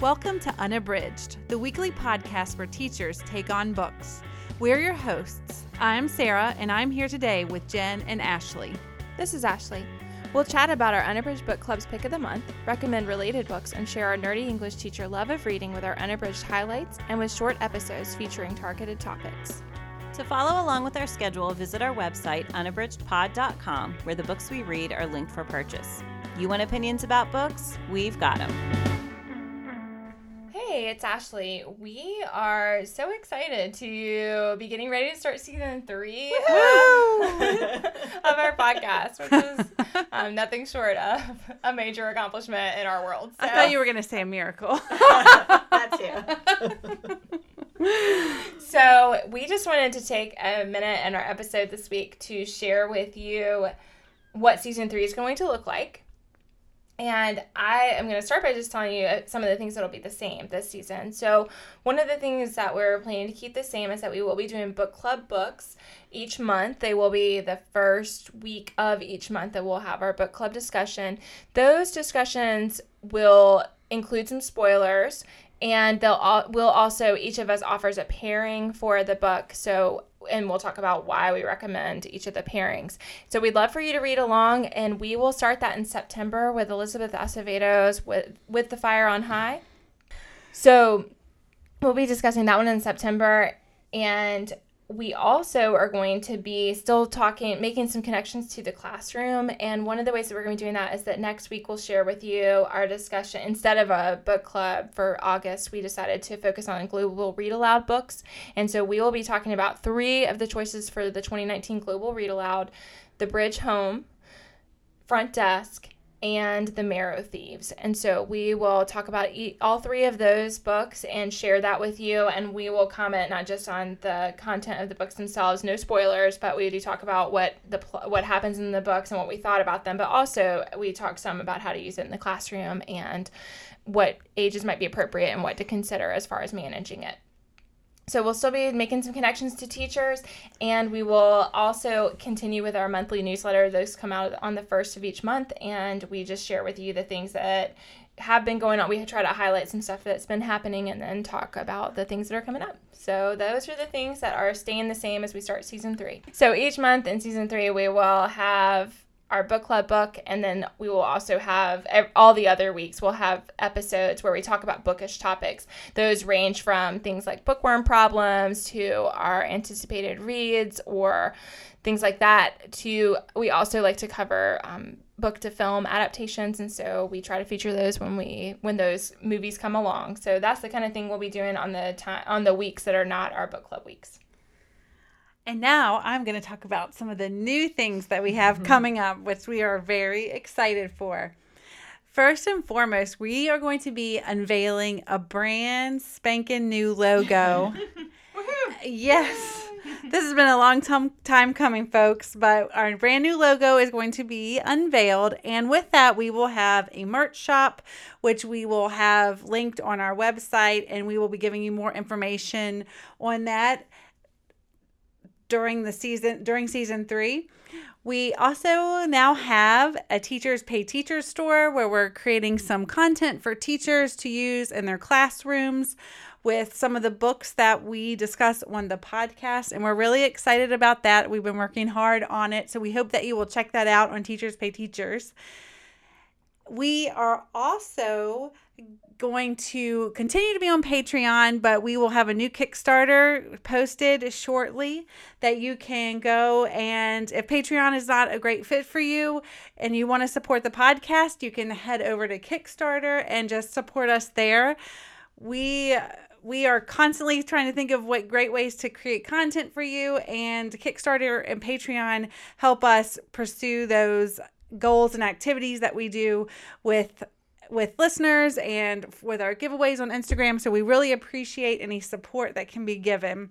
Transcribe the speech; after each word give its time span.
Welcome 0.00 0.38
to 0.40 0.54
Unabridged, 0.60 1.38
the 1.48 1.58
weekly 1.58 1.90
podcast 1.90 2.56
where 2.56 2.68
teachers 2.68 3.18
take 3.26 3.50
on 3.50 3.72
books. 3.72 4.22
We're 4.60 4.78
your 4.78 4.92
hosts. 4.92 5.64
I'm 5.80 6.06
Sarah, 6.06 6.54
and 6.56 6.70
I'm 6.70 6.92
here 6.92 7.08
today 7.08 7.44
with 7.44 7.66
Jen 7.66 8.02
and 8.02 8.22
Ashley. 8.22 8.74
This 9.16 9.34
is 9.34 9.44
Ashley. 9.44 9.84
We'll 10.32 10.44
chat 10.44 10.70
about 10.70 10.94
our 10.94 11.02
Unabridged 11.02 11.44
Book 11.44 11.58
Club's 11.58 11.84
pick 11.84 12.04
of 12.04 12.12
the 12.12 12.18
month, 12.18 12.44
recommend 12.64 13.08
related 13.08 13.48
books, 13.48 13.72
and 13.72 13.88
share 13.88 14.06
our 14.06 14.16
nerdy 14.16 14.46
English 14.46 14.76
teacher 14.76 15.08
love 15.08 15.30
of 15.30 15.44
reading 15.44 15.72
with 15.72 15.82
our 15.82 15.98
unabridged 15.98 16.44
highlights 16.44 16.98
and 17.08 17.18
with 17.18 17.32
short 17.32 17.56
episodes 17.60 18.14
featuring 18.14 18.54
targeted 18.54 19.00
topics. 19.00 19.64
To 20.12 20.22
follow 20.22 20.62
along 20.62 20.84
with 20.84 20.96
our 20.96 21.08
schedule, 21.08 21.52
visit 21.54 21.82
our 21.82 21.92
website, 21.92 22.48
unabridgedpod.com, 22.52 23.94
where 24.04 24.14
the 24.14 24.22
books 24.22 24.48
we 24.48 24.62
read 24.62 24.92
are 24.92 25.06
linked 25.06 25.32
for 25.32 25.42
purchase. 25.42 26.04
You 26.38 26.48
want 26.48 26.62
opinions 26.62 27.02
about 27.02 27.32
books? 27.32 27.76
We've 27.90 28.18
got 28.20 28.38
them. 28.38 28.97
Hey, 30.78 30.90
it's 30.90 31.02
Ashley. 31.02 31.64
We 31.80 32.24
are 32.32 32.84
so 32.84 33.10
excited 33.10 33.74
to 33.74 34.54
be 34.58 34.68
getting 34.68 34.88
ready 34.88 35.10
to 35.10 35.16
start 35.16 35.40
season 35.40 35.82
three 35.88 36.28
of, 36.28 37.24
of 37.84 38.38
our 38.38 38.56
podcast, 38.56 39.18
which 39.18 39.32
is 39.32 40.06
um, 40.12 40.36
nothing 40.36 40.66
short 40.66 40.96
of 40.96 41.20
a 41.64 41.72
major 41.72 42.06
accomplishment 42.06 42.78
in 42.78 42.86
our 42.86 43.04
world. 43.04 43.32
I 43.40 43.48
thought 43.48 43.72
you 43.72 43.78
were 43.78 43.84
going 43.86 43.96
to 43.96 44.04
say 44.04 44.20
a 44.20 44.24
miracle. 44.24 44.76
that 44.90 46.38
too. 47.80 47.84
so, 48.60 49.18
we 49.32 49.48
just 49.48 49.66
wanted 49.66 49.94
to 49.94 50.06
take 50.06 50.36
a 50.40 50.64
minute 50.64 51.04
in 51.04 51.16
our 51.16 51.28
episode 51.28 51.70
this 51.70 51.90
week 51.90 52.20
to 52.20 52.44
share 52.44 52.88
with 52.88 53.16
you 53.16 53.66
what 54.30 54.60
season 54.60 54.88
three 54.88 55.02
is 55.02 55.12
going 55.12 55.34
to 55.38 55.44
look 55.44 55.66
like 55.66 56.04
and 56.98 57.42
I 57.54 57.92
am 57.92 58.08
going 58.08 58.20
to 58.20 58.26
start 58.26 58.42
by 58.42 58.52
just 58.52 58.72
telling 58.72 58.92
you 58.92 59.06
uh, 59.06 59.20
some 59.26 59.44
of 59.44 59.48
the 59.48 59.56
things 59.56 59.74
that'll 59.74 59.88
be 59.88 60.00
the 60.00 60.10
same 60.10 60.48
this 60.48 60.68
season. 60.68 61.12
So, 61.12 61.48
one 61.84 61.98
of 61.98 62.08
the 62.08 62.16
things 62.16 62.56
that 62.56 62.74
we're 62.74 62.98
planning 63.00 63.28
to 63.28 63.32
keep 63.32 63.54
the 63.54 63.62
same 63.62 63.90
is 63.90 64.00
that 64.00 64.10
we 64.10 64.20
will 64.20 64.34
be 64.34 64.48
doing 64.48 64.72
book 64.72 64.92
club 64.92 65.28
books 65.28 65.76
each 66.10 66.40
month. 66.40 66.80
They 66.80 66.94
will 66.94 67.10
be 67.10 67.40
the 67.40 67.60
first 67.72 68.34
week 68.34 68.72
of 68.76 69.00
each 69.00 69.30
month 69.30 69.52
that 69.52 69.64
we'll 69.64 69.78
have 69.80 70.02
our 70.02 70.12
book 70.12 70.32
club 70.32 70.52
discussion. 70.52 71.18
Those 71.54 71.92
discussions 71.92 72.80
will 73.02 73.64
include 73.90 74.28
some 74.28 74.40
spoilers 74.40 75.24
and 75.60 76.00
they'll 76.00 76.12
all, 76.12 76.46
will 76.50 76.68
also 76.68 77.16
each 77.16 77.38
of 77.38 77.50
us 77.50 77.62
offers 77.62 77.98
a 77.98 78.04
pairing 78.04 78.72
for 78.72 79.02
the 79.02 79.14
book 79.14 79.50
so 79.52 80.04
and 80.30 80.48
we'll 80.48 80.58
talk 80.58 80.78
about 80.78 81.06
why 81.06 81.32
we 81.32 81.44
recommend 81.44 82.06
each 82.06 82.26
of 82.26 82.34
the 82.34 82.42
pairings. 82.42 82.98
So 83.28 83.40
we'd 83.40 83.54
love 83.54 83.72
for 83.72 83.80
you 83.80 83.92
to 83.92 83.98
read 83.98 84.18
along, 84.18 84.66
and 84.66 85.00
we 85.00 85.16
will 85.16 85.32
start 85.32 85.60
that 85.60 85.76
in 85.76 85.84
September 85.84 86.52
with 86.52 86.70
Elizabeth 86.70 87.12
Acevedo's 87.12 88.06
with 88.06 88.38
with 88.48 88.70
the 88.70 88.76
Fire 88.76 89.06
on 89.06 89.24
High. 89.24 89.60
So 90.52 91.06
we'll 91.80 91.94
be 91.94 92.06
discussing 92.06 92.44
that 92.46 92.56
one 92.56 92.68
in 92.68 92.80
September, 92.80 93.56
and 93.92 94.52
we 94.90 95.12
also 95.12 95.74
are 95.74 95.88
going 95.88 96.18
to 96.22 96.38
be 96.38 96.72
still 96.72 97.04
talking, 97.04 97.60
making 97.60 97.88
some 97.88 98.00
connections 98.00 98.48
to 98.54 98.62
the 98.62 98.72
classroom. 98.72 99.50
And 99.60 99.84
one 99.84 99.98
of 99.98 100.06
the 100.06 100.12
ways 100.12 100.28
that 100.28 100.34
we're 100.34 100.42
going 100.42 100.56
to 100.56 100.64
be 100.64 100.64
doing 100.64 100.74
that 100.74 100.94
is 100.94 101.02
that 101.02 101.20
next 101.20 101.50
week 101.50 101.68
we'll 101.68 101.76
share 101.76 102.04
with 102.04 102.24
you 102.24 102.64
our 102.70 102.86
discussion. 102.86 103.42
Instead 103.42 103.76
of 103.76 103.90
a 103.90 104.22
book 104.24 104.44
club 104.44 104.94
for 104.94 105.18
August, 105.22 105.72
we 105.72 105.82
decided 105.82 106.22
to 106.22 106.38
focus 106.38 106.70
on 106.70 106.86
global 106.86 107.34
read 107.34 107.52
aloud 107.52 107.86
books. 107.86 108.22
And 108.56 108.70
so 108.70 108.82
we 108.82 108.98
will 108.98 109.12
be 109.12 109.22
talking 109.22 109.52
about 109.52 109.82
three 109.82 110.24
of 110.24 110.38
the 110.38 110.46
choices 110.46 110.88
for 110.88 111.10
the 111.10 111.20
2019 111.20 111.80
Global 111.80 112.14
Read 112.14 112.30
Aloud 112.30 112.70
The 113.18 113.26
Bridge 113.26 113.58
Home, 113.58 114.06
Front 115.06 115.34
Desk, 115.34 115.86
and 116.22 116.68
The 116.68 116.82
Marrow 116.82 117.22
Thieves. 117.22 117.72
And 117.72 117.96
so 117.96 118.22
we 118.22 118.54
will 118.54 118.84
talk 118.84 119.08
about 119.08 119.28
all 119.60 119.78
three 119.78 120.04
of 120.04 120.18
those 120.18 120.58
books 120.58 121.04
and 121.04 121.32
share 121.32 121.60
that 121.60 121.80
with 121.80 122.00
you. 122.00 122.26
And 122.26 122.52
we 122.52 122.70
will 122.70 122.86
comment 122.86 123.30
not 123.30 123.46
just 123.46 123.68
on 123.68 123.98
the 124.00 124.34
content 124.36 124.82
of 124.82 124.88
the 124.88 124.94
books 124.94 125.14
themselves, 125.14 125.62
no 125.62 125.76
spoilers, 125.76 126.36
but 126.36 126.56
we 126.56 126.70
do 126.70 126.80
talk 126.80 127.02
about 127.02 127.32
what 127.32 127.56
the 127.68 127.78
what 128.06 128.24
happens 128.24 128.58
in 128.58 128.72
the 128.72 128.80
books 128.80 129.10
and 129.10 129.18
what 129.18 129.28
we 129.28 129.36
thought 129.36 129.60
about 129.60 129.84
them. 129.84 129.96
But 129.96 130.08
also 130.08 130.64
we 130.76 130.92
talk 130.92 131.18
some 131.18 131.40
about 131.40 131.60
how 131.60 131.72
to 131.72 131.78
use 131.78 131.98
it 131.98 132.04
in 132.04 132.10
the 132.10 132.18
classroom 132.18 132.82
and 132.88 133.30
what 133.84 134.18
ages 134.36 134.64
might 134.64 134.78
be 134.78 134.86
appropriate 134.86 135.30
and 135.30 135.42
what 135.42 135.56
to 135.58 135.64
consider 135.64 136.10
as 136.10 136.26
far 136.26 136.42
as 136.42 136.52
managing 136.52 137.04
it. 137.04 137.16
So 138.08 138.22
we'll 138.22 138.34
still 138.34 138.50
be 138.50 138.72
making 138.72 139.02
some 139.02 139.12
connections 139.12 139.54
to 139.56 139.66
teachers, 139.66 140.22
and 140.60 140.90
we 140.90 141.02
will 141.02 141.50
also 141.52 142.16
continue 142.18 142.62
with 142.62 142.74
our 142.74 142.88
monthly 142.88 143.22
newsletter. 143.22 143.70
Those 143.70 143.94
come 143.96 144.12
out 144.12 144.34
on 144.42 144.54
the 144.54 144.62
first 144.62 144.96
of 144.96 145.04
each 145.04 145.22
month, 145.22 145.52
and 145.60 146.04
we 146.04 146.24
just 146.24 146.44
share 146.44 146.64
with 146.64 146.78
you 146.78 146.92
the 146.92 147.02
things 147.02 147.32
that 147.32 147.76
have 148.16 148.44
been 148.44 148.58
going 148.58 148.80
on. 148.80 148.88
We 148.88 149.04
try 149.04 149.22
to 149.22 149.28
highlight 149.28 149.68
some 149.68 149.82
stuff 149.82 150.02
that's 150.02 150.26
been 150.26 150.40
happening 150.40 150.90
and 150.90 151.00
then 151.00 151.22
talk 151.22 151.56
about 151.56 151.94
the 151.94 152.04
things 152.04 152.28
that 152.28 152.34
are 152.34 152.42
coming 152.42 152.62
up. 152.62 152.76
So 152.92 153.36
those 153.36 153.68
are 153.68 153.76
the 153.76 153.86
things 153.86 154.20
that 154.20 154.36
are 154.36 154.54
staying 154.54 154.88
the 154.88 154.94
same 154.94 155.22
as 155.22 155.34
we 155.34 155.40
start 155.40 155.64
season 155.64 155.96
three. 155.96 156.22
So 156.32 156.54
each 156.54 156.78
month 156.78 157.06
in 157.06 157.20
season 157.20 157.48
three, 157.48 157.70
we 157.70 157.88
will 157.88 158.26
have 158.26 158.92
our 159.30 159.42
book 159.42 159.64
club 159.64 159.86
book 159.86 160.18
and 160.26 160.42
then 160.42 160.66
we 160.78 160.88
will 160.88 161.00
also 161.00 161.38
have 161.38 161.86
all 162.16 162.32
the 162.32 162.48
other 162.48 162.72
weeks 162.72 163.02
we'll 163.02 163.12
have 163.12 163.42
episodes 163.58 164.22
where 164.22 164.32
we 164.32 164.40
talk 164.40 164.62
about 164.62 164.84
bookish 164.84 165.18
topics. 165.18 165.66
Those 165.94 166.24
range 166.24 166.62
from 166.62 167.00
things 167.00 167.26
like 167.26 167.44
bookworm 167.44 167.84
problems 167.84 168.64
to 168.66 169.10
our 169.12 169.44
anticipated 169.44 170.20
reads 170.20 170.80
or 170.86 171.34
things 171.84 172.02
like 172.02 172.18
that 172.20 172.72
to 172.72 173.16
we 173.36 173.50
also 173.50 173.82
like 173.82 173.98
to 173.98 174.08
cover 174.08 174.60
um, 174.64 174.96
book 175.18 175.38
to 175.40 175.50
film 175.50 175.84
adaptations 175.86 176.60
and 176.60 176.70
so 176.70 177.08
we 177.10 177.20
try 177.20 177.38
to 177.38 177.44
feature 177.44 177.72
those 177.72 178.00
when 178.00 178.16
we 178.16 178.54
when 178.62 178.76
those 178.76 179.12
movies 179.22 179.58
come 179.58 179.74
along. 179.74 180.16
So 180.16 180.40
that's 180.40 180.60
the 180.60 180.68
kind 180.68 180.84
of 180.84 180.92
thing 180.92 181.08
we'll 181.08 181.18
be 181.18 181.28
doing 181.28 181.56
on 181.56 181.72
the 181.72 181.94
time 181.98 182.22
on 182.26 182.44
the 182.44 182.54
weeks 182.54 182.84
that 182.84 182.94
are 182.94 183.04
not 183.04 183.32
our 183.32 183.46
book 183.46 183.64
club 183.64 183.84
weeks 183.84 184.20
and 185.48 185.62
now 185.62 186.02
I'm 186.04 186.24
going 186.24 186.34
to 186.34 186.46
talk 186.46 186.66
about 186.66 186.94
some 186.94 187.08
of 187.08 187.16
the 187.16 187.30
new 187.30 187.70
things 187.70 188.08
that 188.08 188.22
we 188.22 188.34
have 188.34 188.56
mm-hmm. 188.56 188.66
coming 188.66 188.98
up, 188.98 189.18
which 189.20 189.48
we 189.48 189.62
are 189.62 189.78
very 189.78 190.26
excited 190.26 190.90
for. 190.90 191.34
First 192.12 192.46
and 192.46 192.62
foremost, 192.62 193.18
we 193.18 193.48
are 193.48 193.58
going 193.58 193.78
to 193.80 193.90
be 193.90 194.18
unveiling 194.18 195.04
a 195.06 195.18
brand 195.18 196.02
spanking 196.02 196.68
new 196.68 196.92
logo. 196.92 197.72
yes. 198.84 199.70
This 200.04 200.22
has 200.22 200.34
been 200.34 200.48
a 200.48 200.58
long 200.58 200.82
tom- 200.82 201.12
time 201.24 201.54
coming, 201.54 201.86
folks, 201.86 202.36
but 202.36 202.68
our 202.76 202.94
brand 202.98 203.22
new 203.22 203.38
logo 203.38 203.78
is 203.78 203.88
going 203.90 204.10
to 204.12 204.24
be 204.24 204.58
unveiled. 204.58 205.34
And 205.44 205.70
with 205.70 205.90
that, 205.92 206.14
we 206.14 206.30
will 206.30 206.48
have 206.48 206.90
a 206.92 207.06
merch 207.06 207.36
shop, 207.36 207.80
which 208.20 208.44
we 208.44 208.66
will 208.66 208.90
have 208.90 209.44
linked 209.44 209.80
on 209.80 209.98
our 209.98 210.14
website, 210.14 210.84
and 210.90 211.06
we 211.06 211.16
will 211.16 211.28
be 211.28 211.38
giving 211.38 211.62
you 211.62 211.72
more 211.72 211.92
information 211.92 212.84
on 213.18 213.44
that 213.44 213.86
during 215.48 215.82
the 215.82 215.92
season 215.92 216.44
during 216.44 216.68
season 216.68 217.04
three. 217.04 217.48
We 218.04 218.32
also 218.34 219.04
now 219.06 219.34
have 219.34 219.96
a 220.08 220.18
Teachers 220.18 220.62
Pay 220.62 220.84
Teachers 220.84 221.26
store 221.26 221.70
where 221.70 221.88
we're 221.88 222.10
creating 222.10 222.58
some 222.58 222.86
content 222.86 223.42
for 223.42 223.54
teachers 223.54 224.16
to 224.16 224.28
use 224.28 224.70
in 224.70 224.86
their 224.86 224.96
classrooms 224.96 225.96
with 226.42 226.74
some 226.74 226.96
of 226.96 227.02
the 227.02 227.10
books 227.10 227.52
that 227.52 227.84
we 227.84 228.16
discuss 228.16 228.62
on 228.62 228.88
the 228.88 228.96
podcast. 228.96 229.72
And 229.72 229.82
we're 229.82 229.94
really 229.94 230.24
excited 230.24 230.72
about 230.72 231.02
that. 231.02 231.28
We've 231.28 231.42
been 231.42 231.56
working 231.56 231.88
hard 231.88 232.22
on 232.24 232.52
it. 232.52 232.70
So 232.70 232.80
we 232.80 232.92
hope 232.92 233.10
that 233.12 233.26
you 233.26 233.36
will 233.36 233.46
check 233.46 233.72
that 233.72 233.86
out 233.86 234.10
on 234.10 234.22
Teachers 234.22 234.56
Pay 234.56 234.70
Teachers. 234.70 235.34
We 236.70 237.08
are 237.08 237.44
also 237.54 238.52
going 239.18 239.56
to 239.56 240.10
continue 240.10 240.54
to 240.54 240.60
be 240.60 240.68
on 240.68 240.82
Patreon, 240.82 241.60
but 241.60 241.82
we 241.82 241.96
will 241.96 242.10
have 242.10 242.28
a 242.28 242.34
new 242.34 242.48
Kickstarter 242.48 243.60
posted 243.64 244.32
shortly 244.32 245.06
that 245.40 245.58
you 245.58 245.76
can 245.76 246.20
go 246.20 246.66
and 246.66 247.30
if 247.32 247.48
Patreon 247.48 247.96
is 247.96 248.06
not 248.06 248.32
a 248.32 248.38
great 248.38 248.64
fit 248.64 248.86
for 248.86 249.00
you 249.00 249.42
and 249.76 249.96
you 249.96 250.06
want 250.06 250.22
to 250.22 250.28
support 250.28 250.62
the 250.62 250.70
podcast, 250.70 251.42
you 251.42 251.50
can 251.50 251.70
head 251.70 252.00
over 252.00 252.28
to 252.28 252.38
Kickstarter 252.38 253.24
and 253.26 253.48
just 253.48 253.72
support 253.72 254.08
us 254.08 254.28
there. 254.28 254.76
We 255.38 255.98
we 256.40 256.66
are 256.66 256.80
constantly 256.80 257.42
trying 257.42 257.66
to 257.66 257.72
think 257.72 257.90
of 257.90 258.04
what 258.04 258.28
great 258.28 258.52
ways 258.52 258.76
to 258.76 258.88
create 258.88 259.26
content 259.26 259.74
for 259.74 259.82
you 259.82 260.18
and 260.18 260.70
Kickstarter 260.70 261.44
and 261.46 261.60
Patreon 261.60 262.28
help 262.58 262.84
us 262.84 263.18
pursue 263.32 263.86
those 263.86 264.38
goals 264.76 265.14
and 265.14 265.22
activities 265.22 265.80
that 265.80 265.94
we 265.94 266.08
do 266.08 266.46
with 266.82 267.24
with 267.70 267.92
listeners 267.98 268.56
and 268.58 269.06
with 269.22 269.42
our 269.42 269.54
giveaways 269.54 270.00
on 270.00 270.10
Instagram. 270.10 270.60
So 270.60 270.70
we 270.70 270.80
really 270.80 271.12
appreciate 271.12 271.80
any 271.82 272.00
support 272.00 272.54
that 272.54 272.68
can 272.68 272.86
be 272.86 272.96
given. 272.96 273.50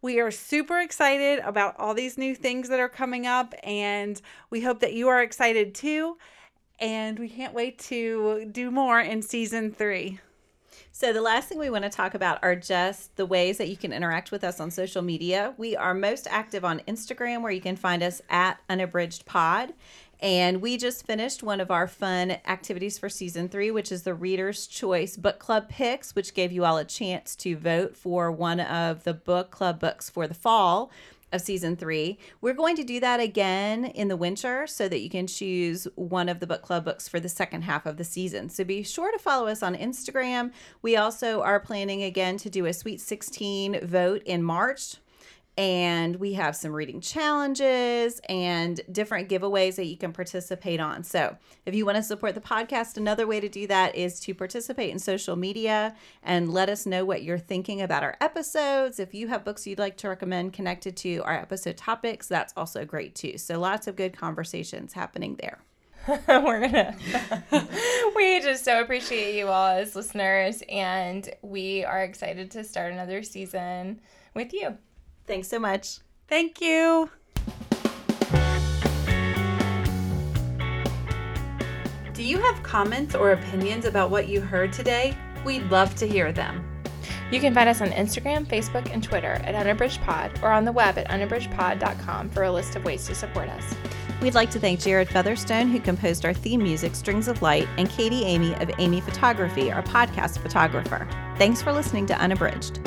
We 0.00 0.18
are 0.20 0.30
super 0.30 0.80
excited 0.80 1.38
about 1.40 1.78
all 1.78 1.94
these 1.94 2.18
new 2.18 2.34
things 2.34 2.68
that 2.70 2.80
are 2.80 2.88
coming 2.88 3.26
up, 3.26 3.54
and 3.62 4.20
we 4.50 4.62
hope 4.62 4.80
that 4.80 4.94
you 4.94 5.08
are 5.08 5.22
excited 5.22 5.74
too. 5.74 6.18
And 6.80 7.18
we 7.18 7.28
can't 7.28 7.54
wait 7.54 7.78
to 7.80 8.46
do 8.50 8.72
more 8.72 9.00
in 9.00 9.22
season 9.22 9.70
three. 9.70 10.18
So, 10.90 11.12
the 11.12 11.22
last 11.22 11.48
thing 11.48 11.58
we 11.58 11.70
want 11.70 11.84
to 11.84 11.90
talk 11.90 12.14
about 12.14 12.40
are 12.42 12.56
just 12.56 13.16
the 13.16 13.24
ways 13.24 13.58
that 13.58 13.68
you 13.68 13.76
can 13.76 13.92
interact 13.92 14.32
with 14.32 14.42
us 14.42 14.60
on 14.60 14.70
social 14.70 15.02
media. 15.02 15.54
We 15.56 15.76
are 15.76 15.94
most 15.94 16.26
active 16.28 16.64
on 16.64 16.80
Instagram, 16.80 17.40
where 17.40 17.52
you 17.52 17.60
can 17.60 17.76
find 17.76 18.02
us 18.02 18.20
at 18.28 18.58
Unabridged 18.68 19.24
Pod. 19.24 19.72
And 20.22 20.62
we 20.62 20.76
just 20.76 21.04
finished 21.04 21.42
one 21.42 21.60
of 21.60 21.72
our 21.72 21.88
fun 21.88 22.36
activities 22.46 22.96
for 22.96 23.08
season 23.08 23.48
three, 23.48 23.72
which 23.72 23.90
is 23.90 24.04
the 24.04 24.14
Reader's 24.14 24.68
Choice 24.68 25.16
Book 25.16 25.40
Club 25.40 25.68
picks, 25.68 26.14
which 26.14 26.32
gave 26.32 26.52
you 26.52 26.64
all 26.64 26.78
a 26.78 26.84
chance 26.84 27.34
to 27.36 27.56
vote 27.56 27.96
for 27.96 28.30
one 28.30 28.60
of 28.60 29.02
the 29.02 29.14
book 29.14 29.50
club 29.50 29.80
books 29.80 30.08
for 30.08 30.28
the 30.28 30.34
fall 30.34 30.92
of 31.32 31.40
season 31.40 31.74
three. 31.74 32.18
We're 32.40 32.52
going 32.52 32.76
to 32.76 32.84
do 32.84 33.00
that 33.00 33.18
again 33.18 33.84
in 33.84 34.06
the 34.06 34.16
winter 34.16 34.68
so 34.68 34.88
that 34.88 35.00
you 35.00 35.10
can 35.10 35.26
choose 35.26 35.88
one 35.96 36.28
of 36.28 36.38
the 36.38 36.46
book 36.46 36.62
club 36.62 36.84
books 36.84 37.08
for 37.08 37.18
the 37.18 37.28
second 37.28 37.62
half 37.62 37.84
of 37.84 37.96
the 37.96 38.04
season. 38.04 38.48
So 38.48 38.62
be 38.62 38.84
sure 38.84 39.10
to 39.10 39.18
follow 39.18 39.48
us 39.48 39.60
on 39.60 39.74
Instagram. 39.74 40.52
We 40.82 40.96
also 40.96 41.42
are 41.42 41.58
planning 41.58 42.04
again 42.04 42.36
to 42.38 42.50
do 42.50 42.66
a 42.66 42.72
Sweet 42.72 43.00
16 43.00 43.84
vote 43.84 44.22
in 44.24 44.44
March 44.44 44.98
and 45.58 46.16
we 46.16 46.32
have 46.32 46.56
some 46.56 46.72
reading 46.72 47.00
challenges 47.00 48.20
and 48.28 48.80
different 48.90 49.28
giveaways 49.28 49.76
that 49.76 49.84
you 49.84 49.98
can 49.98 50.12
participate 50.12 50.80
on. 50.80 51.04
So, 51.04 51.36
if 51.66 51.74
you 51.74 51.84
want 51.84 51.96
to 51.96 52.02
support 52.02 52.34
the 52.34 52.40
podcast, 52.40 52.96
another 52.96 53.26
way 53.26 53.38
to 53.38 53.48
do 53.48 53.66
that 53.66 53.94
is 53.94 54.18
to 54.20 54.34
participate 54.34 54.90
in 54.90 54.98
social 54.98 55.36
media 55.36 55.94
and 56.22 56.52
let 56.52 56.68
us 56.70 56.86
know 56.86 57.04
what 57.04 57.22
you're 57.22 57.38
thinking 57.38 57.82
about 57.82 58.02
our 58.02 58.16
episodes. 58.20 58.98
If 58.98 59.12
you 59.12 59.28
have 59.28 59.44
books 59.44 59.66
you'd 59.66 59.78
like 59.78 59.98
to 59.98 60.08
recommend 60.08 60.54
connected 60.54 60.96
to 60.98 61.18
our 61.24 61.34
episode 61.34 61.76
topics, 61.76 62.26
that's 62.26 62.54
also 62.56 62.84
great 62.86 63.14
too. 63.14 63.36
So, 63.36 63.60
lots 63.60 63.86
of 63.86 63.96
good 63.96 64.16
conversations 64.16 64.94
happening 64.94 65.36
there. 65.38 65.58
We're 66.28 66.60
gonna. 66.60 66.96
we 68.16 68.40
just 68.40 68.64
so 68.64 68.80
appreciate 68.80 69.36
you 69.36 69.48
all 69.48 69.68
as 69.68 69.94
listeners, 69.94 70.62
and 70.68 71.28
we 71.42 71.84
are 71.84 72.02
excited 72.02 72.50
to 72.52 72.64
start 72.64 72.92
another 72.92 73.22
season 73.22 74.00
with 74.34 74.52
you. 74.54 74.78
Thanks 75.26 75.48
so 75.48 75.58
much. 75.58 75.98
Thank 76.28 76.60
you. 76.60 77.10
Do 82.12 82.22
you 82.22 82.38
have 82.38 82.62
comments 82.62 83.14
or 83.14 83.32
opinions 83.32 83.84
about 83.84 84.10
what 84.10 84.28
you 84.28 84.40
heard 84.40 84.72
today? 84.72 85.16
We'd 85.44 85.68
love 85.70 85.94
to 85.96 86.06
hear 86.06 86.30
them. 86.32 86.68
You 87.32 87.40
can 87.40 87.54
find 87.54 87.68
us 87.68 87.80
on 87.80 87.88
Instagram, 87.88 88.46
Facebook, 88.46 88.92
and 88.92 89.02
Twitter 89.02 89.40
at 89.44 89.54
UnabridgedPod 89.54 90.42
or 90.42 90.52
on 90.52 90.64
the 90.64 90.72
web 90.72 90.98
at 90.98 91.08
unabridgedpod.com 91.08 92.28
for 92.28 92.42
a 92.42 92.52
list 92.52 92.76
of 92.76 92.84
ways 92.84 93.06
to 93.06 93.14
support 93.14 93.48
us. 93.48 93.74
We'd 94.20 94.34
like 94.34 94.50
to 94.50 94.60
thank 94.60 94.80
Jared 94.80 95.08
Featherstone, 95.08 95.68
who 95.68 95.80
composed 95.80 96.24
our 96.24 96.34
theme 96.34 96.62
music, 96.62 96.94
Strings 96.94 97.28
of 97.28 97.42
Light, 97.42 97.66
and 97.78 97.88
Katie 97.88 98.24
Amy 98.24 98.54
of 98.56 98.70
Amy 98.78 99.00
Photography, 99.00 99.72
our 99.72 99.82
podcast 99.82 100.38
photographer. 100.38 101.08
Thanks 101.38 101.62
for 101.62 101.72
listening 101.72 102.06
to 102.06 102.20
Unabridged. 102.20 102.78